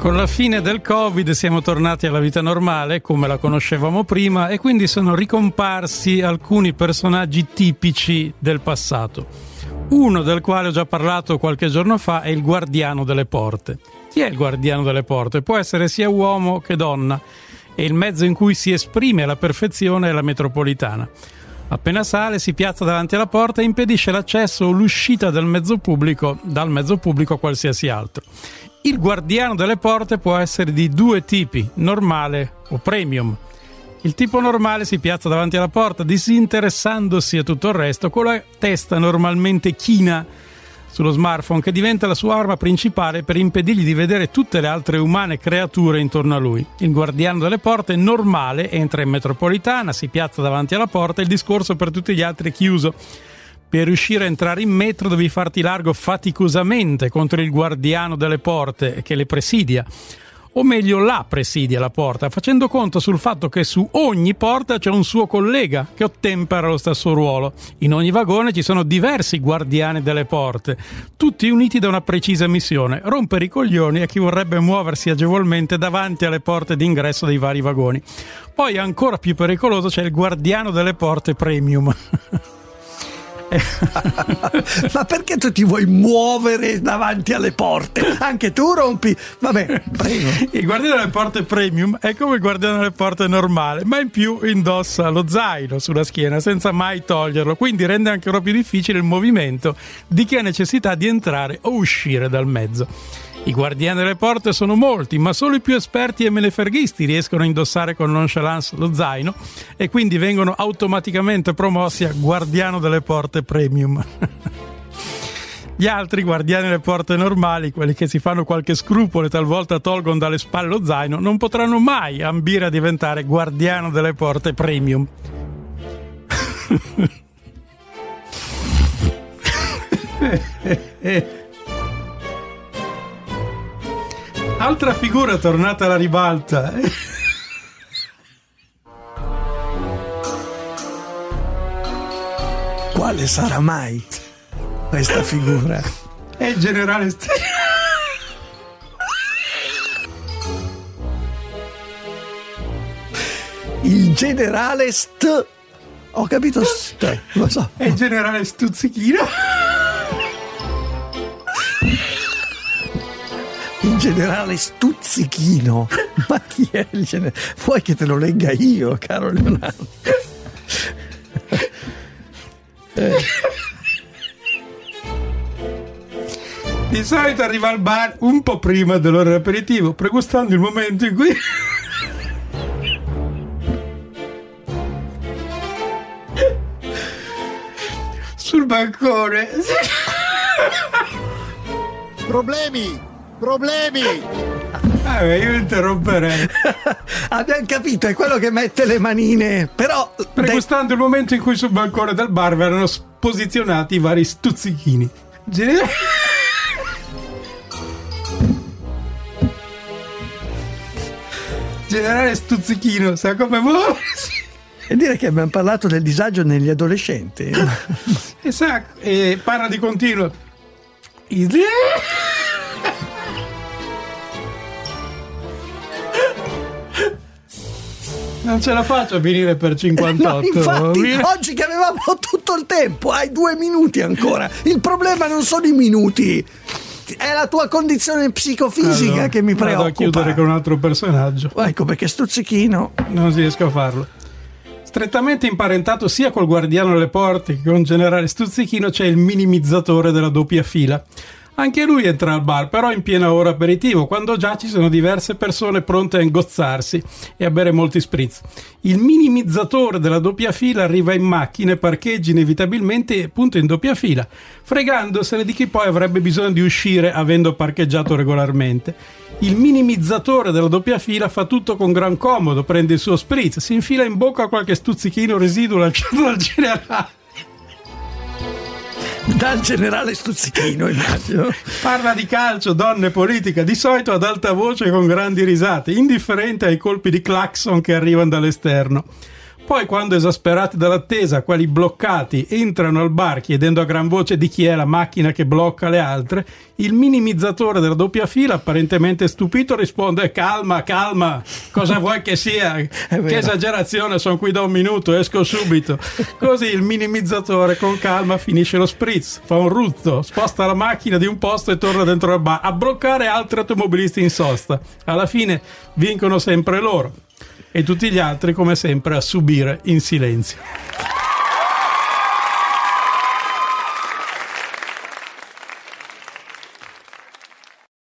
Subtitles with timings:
[0.00, 4.58] Con la fine del Covid siamo tornati alla vita normale come la conoscevamo prima e
[4.58, 9.26] quindi sono ricomparsi alcuni personaggi tipici del passato.
[9.90, 13.76] Uno del quale ho già parlato qualche giorno fa è il guardiano delle porte.
[14.10, 15.42] Chi è il guardiano delle porte?
[15.42, 17.20] Può essere sia uomo che donna
[17.74, 21.06] e il mezzo in cui si esprime alla perfezione è la metropolitana.
[21.68, 26.38] Appena sale si piazza davanti alla porta e impedisce l'accesso o l'uscita del mezzo pubblico,
[26.40, 28.24] dal mezzo pubblico a qualsiasi altro.
[28.82, 33.36] Il guardiano delle porte può essere di due tipi, normale o premium.
[34.02, 38.42] Il tipo normale si piazza davanti alla porta disinteressandosi a tutto il resto con la
[38.58, 40.24] testa normalmente china
[40.90, 44.96] sullo smartphone che diventa la sua arma principale per impedirgli di vedere tutte le altre
[44.96, 46.64] umane creature intorno a lui.
[46.78, 51.28] Il guardiano delle porte normale entra in metropolitana, si piazza davanti alla porta e il
[51.28, 52.94] discorso per tutti gli altri è chiuso
[53.70, 59.00] per riuscire a entrare in metro devi farti largo faticosamente contro il guardiano delle porte
[59.02, 59.86] che le presidia.
[60.54, 64.90] O meglio, la presidia la porta, facendo conto sul fatto che su ogni porta c'è
[64.90, 67.52] un suo collega che ottempera lo stesso ruolo.
[67.78, 70.76] In ogni vagone ci sono diversi guardiani delle porte,
[71.16, 76.24] tutti uniti da una precisa missione: rompere i coglioni a chi vorrebbe muoversi agevolmente davanti
[76.24, 78.02] alle porte d'ingresso dei vari vagoni.
[78.52, 81.94] Poi, ancora più pericoloso, c'è il guardiano delle porte premium.
[84.92, 88.16] Ma perché tu ti vuoi muovere davanti alle porte?
[88.18, 89.16] Anche tu rompi.
[89.38, 90.28] Vabbè, prego.
[90.52, 94.40] Il guardiano delle porte premium è come il guardiano delle porte normale, ma in più
[94.44, 99.76] indossa lo zaino sulla schiena senza mai toglierlo, quindi rende ancora più difficile il movimento
[100.06, 102.86] di chi ha necessità di entrare o uscire dal mezzo.
[103.44, 107.46] I guardiani delle porte sono molti, ma solo i più esperti e meneferghisti riescono a
[107.46, 109.34] indossare con nonchalance lo zaino
[109.76, 114.04] e quindi vengono automaticamente promossi a guardiano delle porte premium.
[115.74, 120.18] Gli altri guardiani delle porte normali, quelli che si fanno qualche scrupolo e talvolta tolgono
[120.18, 125.06] dalle spalle lo zaino, non potranno mai ambire a diventare guardiano delle porte premium.
[134.60, 136.70] Altra figura tornata alla ribalta.
[142.92, 144.04] Quale sarà mai
[144.90, 145.80] questa figura?
[146.36, 147.26] È il generale St-
[153.82, 155.46] Il generale St.
[156.12, 157.20] Ho capito St.
[157.32, 157.70] Lo so.
[157.76, 159.26] È il generale Stuzzichino.
[164.00, 165.86] Generale Stuzzichino.
[166.28, 167.36] Ma chi è il generale?
[167.64, 169.86] Vuoi che te lo legga io, caro Leonardo?
[176.88, 181.36] Di solito arriva al bar un po' prima dell'ora dell'aperitivo, pregustando il momento in cui.
[188.34, 189.48] Sul bancone.
[192.26, 193.09] Problemi!
[193.40, 194.02] Problemi!
[195.02, 196.46] Ah, beh, io interromperei.
[197.30, 199.68] Abbiamo capito, è quello che mette le manine.
[199.74, 200.14] Però.
[200.34, 202.86] Pregustando il momento in cui sul bancone del bar verranno
[203.18, 205.08] posizionati i vari stuzzichini.
[205.44, 205.80] Gen-
[211.88, 214.44] Generale Stuzzichino, sa come muoversi?
[214.86, 217.50] E dire che abbiamo parlato del disagio negli adolescenti.
[218.42, 220.32] Esatto, e parla di continuo.
[221.28, 221.46] I-
[228.50, 230.40] Non ce la faccio a finire per 58.
[230.40, 234.50] No, infatti, Mi- oggi che avevamo tutto il tempo, hai due minuti ancora.
[234.64, 236.44] Il problema non sono i minuti,
[237.16, 239.92] è la tua condizione psicofisica Allora, che mi vado a preoccupa.
[240.10, 241.50] chiudere con un altro personaggio.
[241.56, 242.92] Ecco perché stuzzichino.
[243.10, 244.06] Non riesco a farlo.
[244.82, 250.28] Strettamente imparentato sia col guardiano delle porte che con generale Stuzzichino c'è il minimizzatore della
[250.30, 251.00] doppia fila.
[251.60, 255.34] Anche lui entra al bar, però in piena ora aperitivo, quando già ci sono diverse
[255.34, 257.02] persone pronte a ingozzarsi
[257.36, 258.40] e a bere molti spritz.
[258.80, 264.26] Il minimizzatore della doppia fila arriva in macchina e parcheggia inevitabilmente appunto in doppia fila,
[264.62, 268.94] fregandosene di chi poi avrebbe bisogno di uscire avendo parcheggiato regolarmente.
[269.40, 273.74] Il minimizzatore della doppia fila fa tutto con gran comodo, prende il suo spritz, si
[273.74, 277.18] infila in bocca qualche stuzzichino residuo lasciato dal generale.
[279.36, 281.48] Dal generale stuzzichino, immagino.
[281.82, 286.76] Parla di calcio, donne, politica, di solito ad alta voce con grandi risate, indifferente ai
[286.76, 289.04] colpi di clacson che arrivano dall'esterno.
[289.70, 294.64] Poi quando esasperati dall'attesa, quelli bloccati, entrano al bar chiedendo a gran voce di chi
[294.64, 296.44] è la macchina che blocca le altre,
[296.78, 301.40] il minimizzatore della doppia fila, apparentemente stupito, risponde calma, calma,
[301.70, 302.78] cosa vuoi che sia?
[302.90, 306.00] Che esagerazione, sono qui da un minuto, esco subito.
[306.36, 311.26] Così il minimizzatore con calma finisce lo spritz, fa un ruzzo, sposta la macchina di
[311.26, 314.80] un posto e torna dentro al bar a bloccare altri automobilisti in sosta.
[315.04, 315.62] Alla fine
[315.94, 317.28] vincono sempre loro
[317.70, 320.89] e tutti gli altri come sempre a subire in silenzio.